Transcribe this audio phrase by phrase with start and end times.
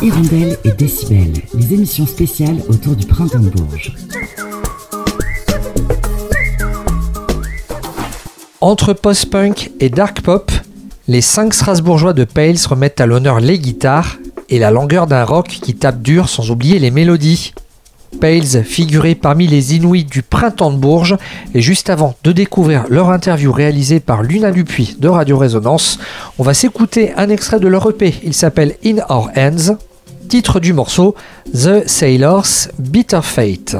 [0.00, 3.92] Hirondelle et Décibel, les émissions spéciales autour du printemps de Bourges.
[8.60, 10.52] Entre post-punk et dark pop,
[11.08, 14.18] les cinq Strasbourgeois de Pales remettent à l'honneur les guitares
[14.48, 17.52] et la longueur d'un rock qui tape dur sans oublier les mélodies.
[18.20, 21.16] Pales figurait parmi les Inuits du printemps de Bourges
[21.54, 25.98] et juste avant de découvrir leur interview réalisée par Luna Dupuis de Radio Résonance,
[26.38, 28.14] on va s'écouter un extrait de leur EP.
[28.22, 29.76] Il s'appelle In Our Hands,
[30.28, 31.14] titre du morceau
[31.52, 33.76] The Sailors Bitter Fate.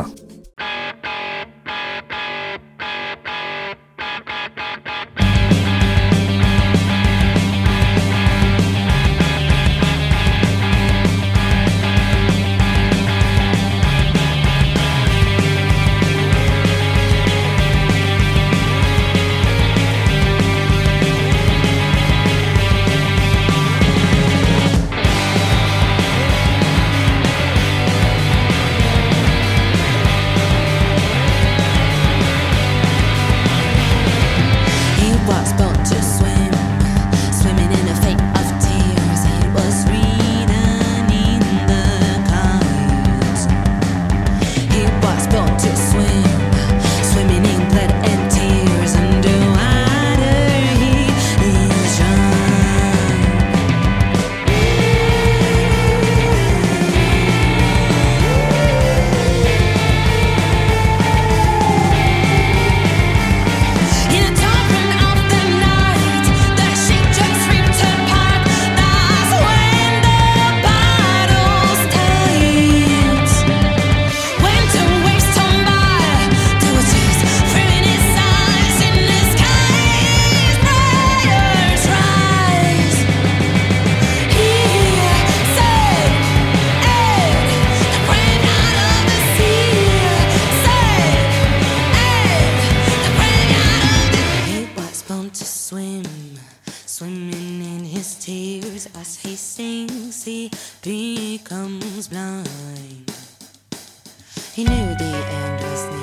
[96.99, 100.51] Swimming in his tears as he sings he
[100.83, 103.13] becomes blind.
[104.53, 105.98] He knew the end was near.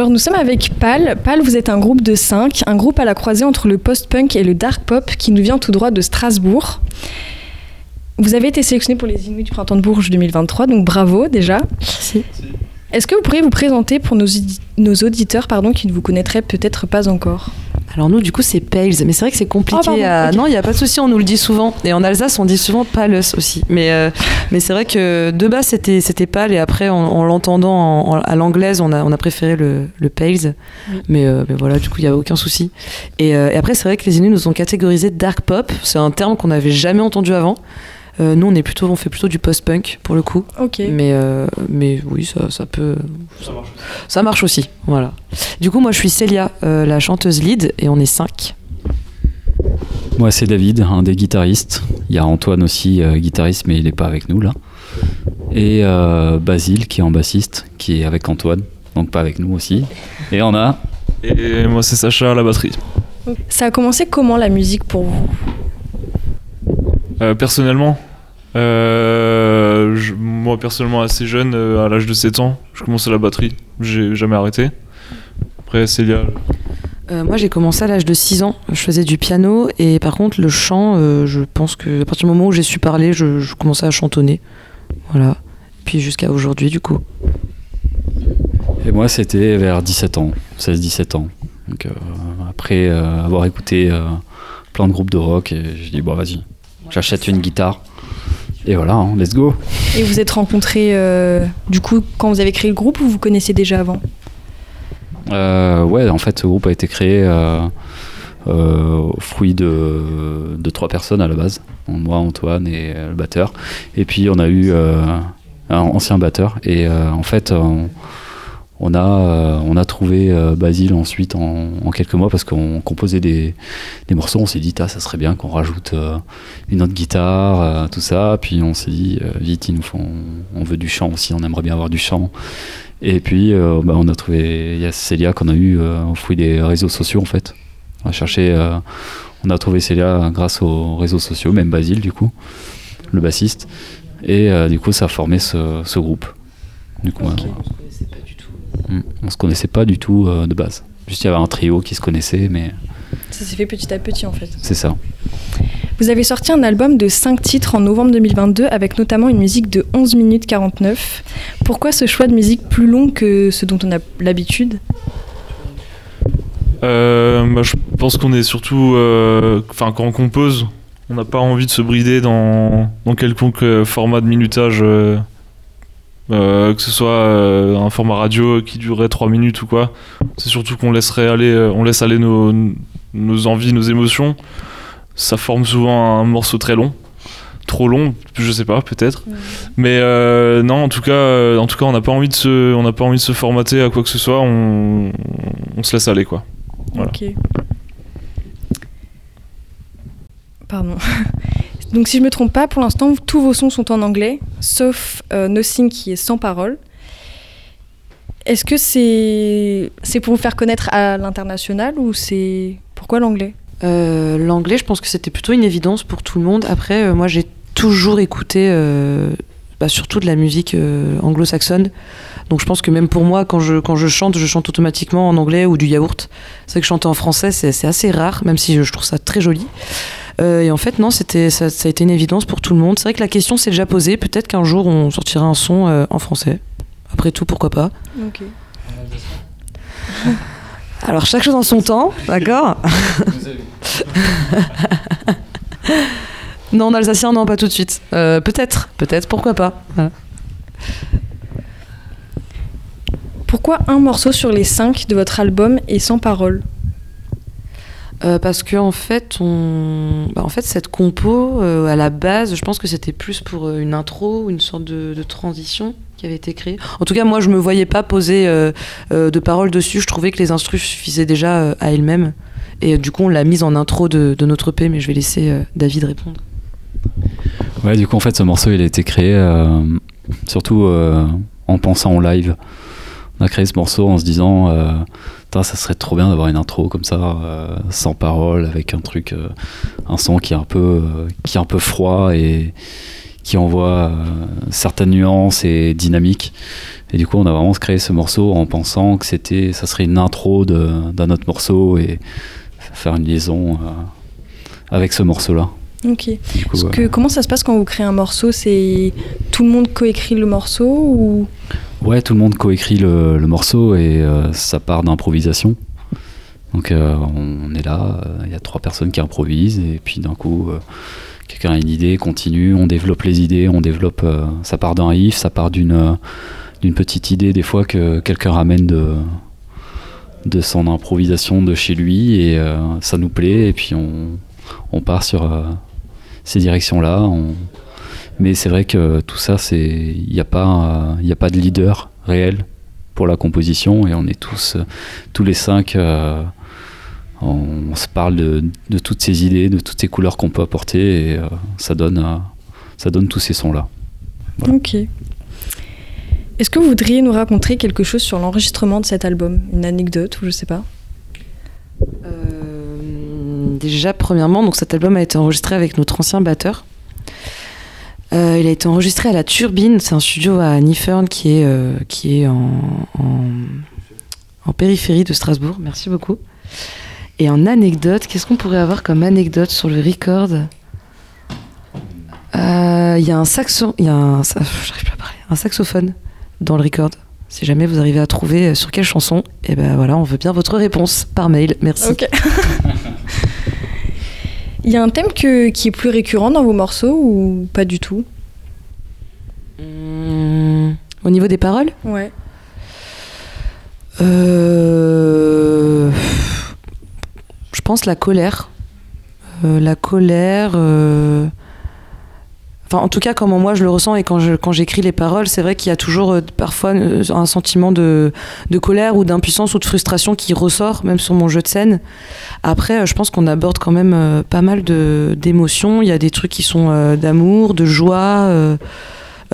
[0.00, 1.18] Alors nous sommes avec PAL.
[1.22, 4.34] PAL, vous êtes un groupe de 5, un groupe à la croisée entre le post-punk
[4.34, 6.80] et le dark pop qui nous vient tout droit de Strasbourg.
[8.16, 11.58] Vous avez été sélectionné pour les Inuits du Printemps de Bourges 2023, donc bravo déjà.
[11.82, 12.24] Merci.
[12.94, 14.24] Est-ce que vous pourriez vous présenter pour nos,
[14.78, 17.50] nos auditeurs pardon, qui ne vous connaîtraient peut-être pas encore?
[17.94, 19.80] Alors nous, du coup, c'est Pales, mais c'est vrai que c'est compliqué.
[19.82, 20.28] Oh, pardon, à...
[20.30, 20.36] ok.
[20.36, 21.74] Non, il n'y a pas de souci, on nous le dit souvent.
[21.84, 23.62] Et en Alsace, on dit souvent Pales aussi.
[23.68, 24.10] Mais, euh,
[24.52, 28.10] mais c'est vrai que de base, c'était c'était Pale, et après, en, en l'entendant en-
[28.16, 30.54] en- à l'anglaise, on a, on a préféré le, le Pales.
[30.92, 31.02] Oui.
[31.08, 32.70] Mais, euh, mais voilà, du coup, il n'y a aucun souci.
[33.18, 35.72] Et, euh, et après, c'est vrai que les Inuits nous ont catégorisé Dark Pop.
[35.82, 37.56] C'est un terme qu'on n'avait jamais entendu avant.
[38.18, 40.44] Euh, nous, on, est plutôt, on fait plutôt du post-punk, pour le coup.
[40.58, 40.78] Ok.
[40.78, 42.96] Mais, euh, mais oui, ça, ça peut.
[44.08, 45.12] Ça marche aussi, voilà.
[45.60, 48.54] Du coup, moi, je suis Célia, euh, la chanteuse lead, et on est cinq.
[50.18, 51.82] Moi, c'est David, un des guitaristes.
[52.10, 54.52] Il y a Antoine aussi, euh, guitariste, mais il n'est pas avec nous là.
[55.52, 58.60] Et euh, Basile, qui est en bassiste, qui est avec Antoine,
[58.94, 59.84] donc pas avec nous aussi.
[60.30, 60.78] Et on a.
[61.22, 62.72] Et moi, c'est Sacha la batterie.
[63.48, 65.28] Ça a commencé comment la musique pour vous?
[67.20, 67.98] Euh, personnellement,
[68.56, 73.18] euh, je- moi, personnellement, assez jeune, euh, à l'âge de 7 ans, je commençais la
[73.18, 73.54] batterie.
[73.80, 74.70] J'ai jamais arrêté.
[75.58, 76.22] Après, Célia.
[77.10, 78.56] Euh, moi, j'ai commencé à l'âge de 6 ans.
[78.70, 82.26] Je faisais du piano, et par contre, le chant, euh, je pense que à partir
[82.28, 84.40] du moment où j'ai su parler, je, je commençais à chantonner.
[85.12, 85.36] Voilà.
[85.84, 86.98] Puis jusqu'à aujourd'hui, du coup.
[88.86, 91.28] Et moi, c'était vers 17 ans, 16-17 ans.
[91.68, 91.90] Donc, euh,
[92.48, 94.04] après euh, avoir écouté euh,
[94.72, 96.44] plein de groupes de rock, et j'ai dit, bon, vas-y,
[96.90, 97.80] j'achète une guitare.
[98.66, 99.54] Et voilà, hein, let's go.
[99.96, 103.18] Et vous êtes rencontrés euh, du coup quand vous avez créé le groupe ou vous
[103.18, 104.00] connaissiez déjà avant?
[105.32, 107.60] Euh, ouais, en fait, ce groupe a été créé euh,
[108.48, 111.60] euh, au fruit de, de trois personnes à la base.
[111.88, 113.52] Moi, Antoine et euh, le batteur.
[113.96, 115.22] Et puis, on a eu un
[115.70, 116.58] ancien batteur.
[116.64, 117.88] Et en fait, on,
[118.80, 122.80] on a, euh, on a trouvé euh, Basile ensuite en, en quelques mois parce qu'on
[122.80, 123.54] composait des,
[124.08, 124.40] des morceaux.
[124.40, 126.16] On s'est dit, Ah, ça serait bien qu'on rajoute euh,
[126.70, 128.38] une autre guitare, tout ça.
[128.40, 131.40] Puis on s'est dit, vite, il nous faut, on, on veut du chant aussi, on
[131.40, 132.30] aimerait bien avoir du chant.
[133.02, 136.04] Et puis, euh, bah, on a trouvé, il y a Célia qu'on a eu euh,
[136.04, 137.54] au fruit des réseaux sociaux en fait.
[138.04, 138.78] On a cherché, euh,
[139.44, 142.30] on a trouvé Célia grâce aux réseaux sociaux, même Basile du coup,
[143.12, 143.68] le bassiste.
[144.22, 146.26] Et du coup, ça a formé ce, ce groupe.
[147.02, 147.24] Du coup.
[149.22, 150.82] On se connaissait pas du tout euh, de base.
[151.08, 152.72] Juste il y avait un trio qui se connaissait, mais
[153.30, 154.48] Ça s'est fait petit à petit en fait.
[154.62, 154.96] c'est ça.
[155.98, 159.68] Vous avez sorti un album de 5 titres en novembre 2022 avec notamment une musique
[159.68, 161.24] de 11 minutes 49.
[161.64, 164.78] Pourquoi ce choix de musique plus long que ce dont on a l'habitude?
[166.82, 168.94] Euh, bah, je pense qu'on est surtout.
[168.94, 170.66] euh, Enfin, quand on compose,
[171.10, 174.78] on n'a pas envie de se brider dans, dans quelconque format de minutage.
[174.82, 175.18] euh,
[176.30, 179.92] euh, que ce soit euh, un format radio qui durerait 3 minutes ou quoi.
[180.36, 182.52] C'est surtout qu'on laisserait aller, euh, on laisse aller nos,
[183.14, 184.36] nos envies, nos émotions.
[185.14, 186.92] Ça forme souvent un morceau très long.
[187.66, 189.24] Trop long, je sais pas, peut-être.
[189.76, 190.00] Mais
[190.62, 192.92] non, en tout cas, en tout cas, on n'a pas envie de se, on n'a
[192.92, 194.40] pas envie de se formater à quoi que ce soit.
[194.40, 195.12] On,
[195.76, 196.44] on se laisse aller, quoi.
[196.94, 197.10] Voilà.
[197.10, 197.24] Ok.
[200.66, 200.96] Pardon.
[201.92, 205.22] Donc si je me trompe pas, pour l'instant, tous vos sons sont en anglais, sauf
[205.32, 206.78] euh, Nothing qui est sans parole.
[208.46, 213.54] Est-ce que c'est c'est pour vous faire connaître à l'international ou c'est pourquoi l'anglais?
[213.82, 216.66] Euh, L'anglais, je pense que c'était plutôt une évidence pour tout le monde.
[216.68, 219.30] Après, euh, moi, j'ai toujours écouté euh,
[219.78, 220.76] bah, surtout de la musique
[221.22, 221.90] anglo-saxonne.
[222.50, 225.28] Donc, je pense que même pour moi, quand je, quand je chante, je chante automatiquement
[225.28, 226.28] en anglais ou du yaourt.
[226.66, 229.66] C'est que chanter en français, c'est assez rare, même si je trouve ça très joli.
[230.40, 232.80] Euh, et en fait, non, c'était ça, ça a été une évidence pour tout le
[232.80, 232.98] monde.
[232.98, 234.16] C'est vrai que la question s'est déjà posée.
[234.16, 236.60] Peut-être qu'un jour, on sortira un son euh, en français.
[237.12, 237.90] Après tout, pourquoi pas
[238.24, 238.42] Ok.
[241.02, 242.76] Alors, chaque chose en son temps, d'accord
[246.72, 248.00] Non, en alsacien, non, pas tout de suite.
[248.12, 249.82] Euh, peut-être, peut-être, pourquoi pas.
[249.94, 250.10] Voilà.
[253.46, 256.62] Pourquoi un morceau sur les cinq de votre album est sans parole?
[258.22, 262.62] Euh, parce que en fait, bah, en fait, cette compo, euh, à la base, je
[262.62, 266.52] pense que c'était plus pour euh, une intro, une sorte de, transition qui avait été
[266.52, 266.76] créée.
[266.98, 268.46] En tout cas, moi, je me voyais pas poser
[269.10, 270.00] de paroles dessus.
[270.00, 272.32] Je trouvais que les instrus suffisaient déjà à elles-mêmes.
[272.80, 275.52] Et du coup, on l'a mise en intro de, notre EP, mais je vais laisser
[275.76, 276.40] David répondre.
[277.84, 279.38] Ouais, du coup, en fait, ce morceau, il a été créé
[280.48, 280.84] surtout
[281.66, 282.56] en pensant au live.
[283.38, 284.68] On a créé ce morceau en se disant,
[285.52, 289.32] ça serait trop bien d'avoir une intro comme ça, euh, sans parole, avec un truc,
[289.32, 289.48] euh,
[290.08, 292.72] un son qui est un peu, euh, qui est un peu froid et
[293.42, 294.12] qui envoie
[294.70, 296.52] certaines nuances et dynamiques.
[297.12, 300.04] Et du coup, on a vraiment créé ce morceau en pensant que c'était, ça serait
[300.04, 302.20] une intro d'un autre morceau et
[302.92, 303.78] faire une liaison
[304.90, 305.70] avec ce morceau-là.
[306.04, 306.30] Ok.
[306.54, 308.52] Du coup, Parce que, comment ça se passe quand vous créez un morceau?
[308.52, 309.12] C'est
[309.50, 311.46] tout le monde coécrit le morceau ou?
[312.02, 315.76] Ouais, tout le monde coécrit le, morceau et euh, ça part d'improvisation.
[316.72, 320.20] Donc euh, on est là, euh, il y a trois personnes qui improvisent et puis
[320.20, 320.70] d'un coup,
[321.46, 324.24] quelqu'un a une idée, continue, on développe les idées, on développe.
[324.62, 326.16] ça part d'un riff, ça part d'une
[326.94, 332.58] petite idée des fois que quelqu'un ramène de son improvisation de chez lui et
[333.02, 335.50] ça nous plaît et puis on, part sur
[336.44, 337.20] ces directions-là.
[337.22, 337.54] on-
[338.40, 341.58] mais c'est vrai que tout ça, c'est il n'y a pas y a pas de
[341.58, 342.64] leader réel
[343.14, 344.76] pour la composition et on est tous
[345.32, 346.42] tous les cinq euh,
[347.42, 350.62] on, on se parle de, de toutes ces idées, de toutes ces couleurs qu'on peut
[350.62, 352.36] apporter et euh, ça donne euh,
[352.96, 353.88] ça donne tous ces sons là.
[354.58, 354.74] Voilà.
[354.74, 354.96] Ok.
[356.58, 359.60] Est-ce que vous voudriez nous raconter quelque chose sur l'enregistrement de cet album?
[359.72, 360.84] Une anecdote ou je sais pas?
[362.26, 366.84] Euh, déjà, premièrement, donc cet album a été enregistré avec notre ancien batteur.
[368.32, 371.64] Euh, il a été enregistré à la Turbine, c'est un studio à Nifern qui est,
[371.64, 372.80] euh, qui est en,
[373.18, 373.40] en,
[374.66, 375.76] en périphérie de Strasbourg.
[375.80, 376.38] Merci beaucoup.
[377.40, 380.50] Et en anecdote, qu'est-ce qu'on pourrait avoir comme anecdote sur le record?
[382.54, 386.14] Euh, Il y a un saxo, il y a un, à parler, saxophone
[386.60, 387.10] dans le record.
[387.48, 390.52] Si jamais vous arrivez à trouver sur quelle chanson, et ben voilà, on veut bien
[390.52, 391.74] votre réponse par mail.
[391.80, 392.12] Merci.
[394.84, 397.84] Il y a un thème que- qui est plus récurrent dans vos morceaux ou pas
[397.84, 398.24] du tout
[399.78, 402.30] Hum, au niveau des paroles Ouais.
[404.20, 406.10] Euh,
[407.72, 408.68] Je pense la colère.
[409.64, 410.72] Euh, la colère.
[410.74, 411.46] euh,
[412.92, 415.12] Enfin, en tout cas, comment moi je le ressens et quand je- quand j'écris les
[415.12, 418.32] paroles, c'est vrai qu'il y a toujours euh, parfois euh, un sentiment de,
[418.68, 422.00] de colère ou d'impuissance ou de frustration qui ressort, même sur mon jeu de scène.
[422.64, 426.02] Après, euh, je pense qu'on aborde quand même euh, pas mal de- d'émotions.
[426.02, 428.48] Il y a des trucs qui sont d'amour, de joie.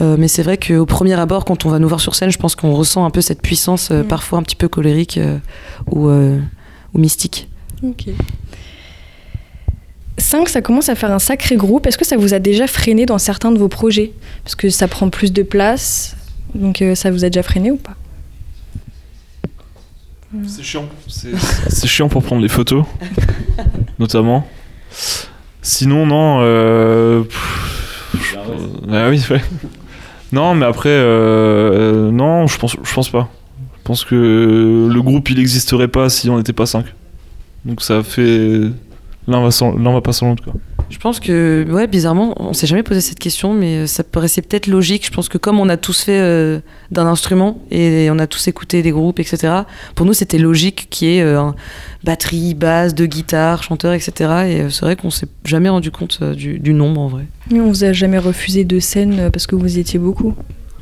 [0.01, 2.55] mais c'est vrai qu'au premier abord, quand on va nous voir sur scène, je pense
[2.55, 4.05] qu'on ressent un peu cette puissance, Mm.
[4.05, 5.19] parfois un petit peu colérique
[5.91, 7.49] ou, ou mystique.
[7.83, 8.07] Ok.
[10.37, 11.87] 5, ça commence à faire un sacré groupe.
[11.87, 14.13] Est-ce que ça vous a déjà freiné dans certains de vos projets?
[14.45, 16.17] Parce que ça prend plus de place.
[16.55, 17.95] Donc euh, ça vous a déjà freiné ou pas?
[20.47, 20.87] C'est chiant.
[21.09, 21.31] C'est
[21.69, 22.85] c'est chiant pour prendre les photos,
[23.99, 24.47] notamment.
[25.63, 26.41] Sinon, non.
[26.43, 27.23] Euh...
[27.23, 28.37] pff,
[28.93, 29.43] Ah oui, ouais.
[30.33, 33.31] Non, mais après, euh, non, je pense, je pense pas.
[33.79, 36.85] Je pense que le groupe il n'existerait pas si on n'était pas 5.
[37.65, 38.61] Donc ça fait.
[39.29, 39.77] L'un va, sans...
[39.77, 40.55] l'un va pas sans l'autre, quoi.
[40.89, 44.41] Je pense que, ouais, bizarrement, on s'est jamais posé cette question, mais euh, ça paraissait
[44.41, 45.05] peut-être logique.
[45.05, 46.61] Je pense que comme on a tous fait euh,
[46.93, 49.53] d'un instrument et on a tous écouté des groupes, etc.,
[49.97, 51.55] pour nous c'était logique qu'il y ait euh, un
[52.05, 54.13] batterie, basse, deux guitares, chanteur, etc.
[54.21, 54.25] Et
[54.61, 57.25] euh, c'est vrai qu'on s'est jamais rendu compte euh, du, du nombre en vrai.
[57.51, 60.35] Mais On vous a jamais refusé de scène parce que vous étiez beaucoup?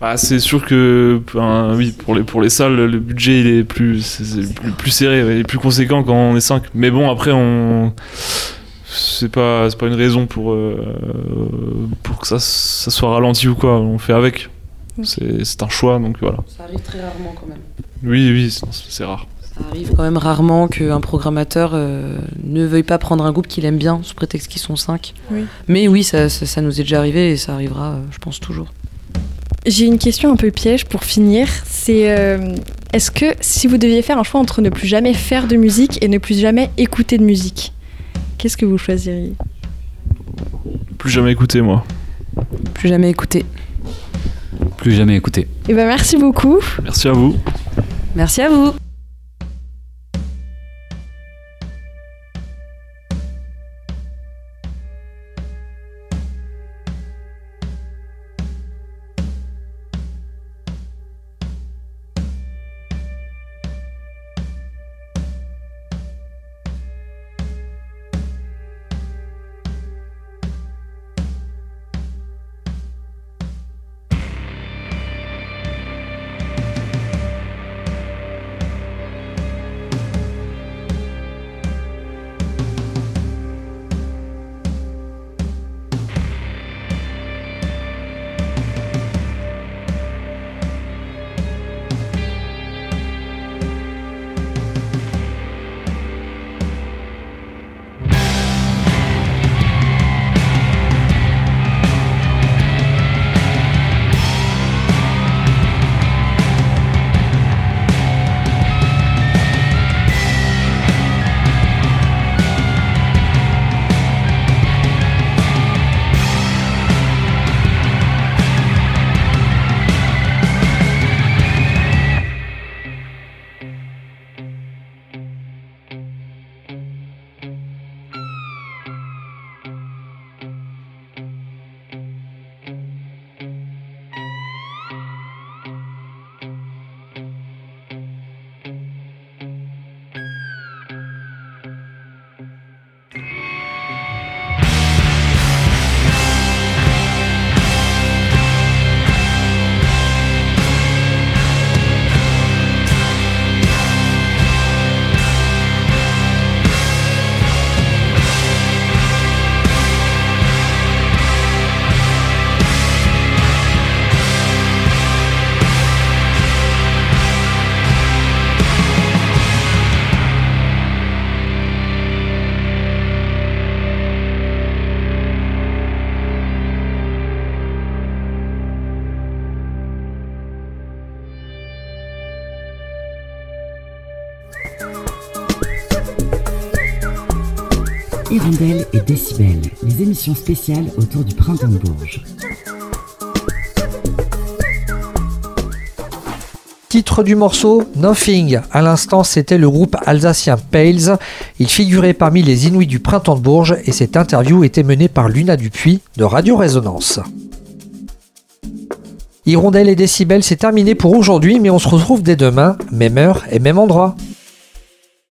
[0.04, 3.64] Bah, c'est sûr que ben, oui, pour les, pour les salles, le budget il est
[3.64, 6.62] plus, c'est- plus, plus serré, il est plus conséquent quand on est 5.
[6.74, 7.90] Mais bon, après, on.
[8.86, 10.76] C'est pas, c'est pas une raison pour, euh,
[12.02, 13.80] pour que ça, ça soit ralenti ou quoi.
[13.80, 14.50] On fait avec.
[15.04, 16.36] C'est c'est un choix, donc voilà.
[16.54, 17.58] Ça arrive très rarement quand même.
[18.02, 19.26] Oui, oui, c'est- c'est rare.
[19.42, 23.64] Ça arrive quand même rarement qu'un programmateur euh, ne veuille pas prendre un groupe qu'il
[23.64, 25.14] aime bien sous prétexte qu'ils sont cinq.
[25.30, 25.46] Oui.
[25.66, 28.38] Mais oui, ça, ça, ça nous est déjà arrivé et ça arrivera, euh, je pense,
[28.38, 28.66] toujours.
[29.66, 31.48] J'ai une question un peu piège pour finir.
[31.64, 32.54] C'est euh,
[32.92, 36.02] est-ce que si vous deviez faire un choix entre ne plus jamais faire de musique
[36.02, 37.72] et ne plus jamais écouter de musique,
[38.38, 39.32] qu'est-ce que vous choisiriez?
[40.98, 41.84] Plus jamais écouté, moi.
[42.74, 43.44] Plus jamais écouté.
[44.76, 45.48] Plus jamais écouté.
[45.68, 46.60] Eh ben merci beaucoup.
[46.82, 47.36] Merci à vous.
[48.14, 48.74] Merci à vous.
[188.30, 192.22] Hirondelle et Décibel, les émissions spéciales autour du printemps de Bourges.
[196.94, 198.60] titre du morceau Nothing.
[198.70, 201.18] À l'instant, c'était le groupe alsacien Pales.
[201.58, 205.28] Il figurait parmi les Inuits du printemps de Bourges et cette interview était menée par
[205.28, 207.18] Luna Dupuis de Radio Résonance.
[209.44, 213.42] Hirondelle et décibels, c'est terminé pour aujourd'hui, mais on se retrouve dès demain, même heure
[213.50, 214.14] et même endroit.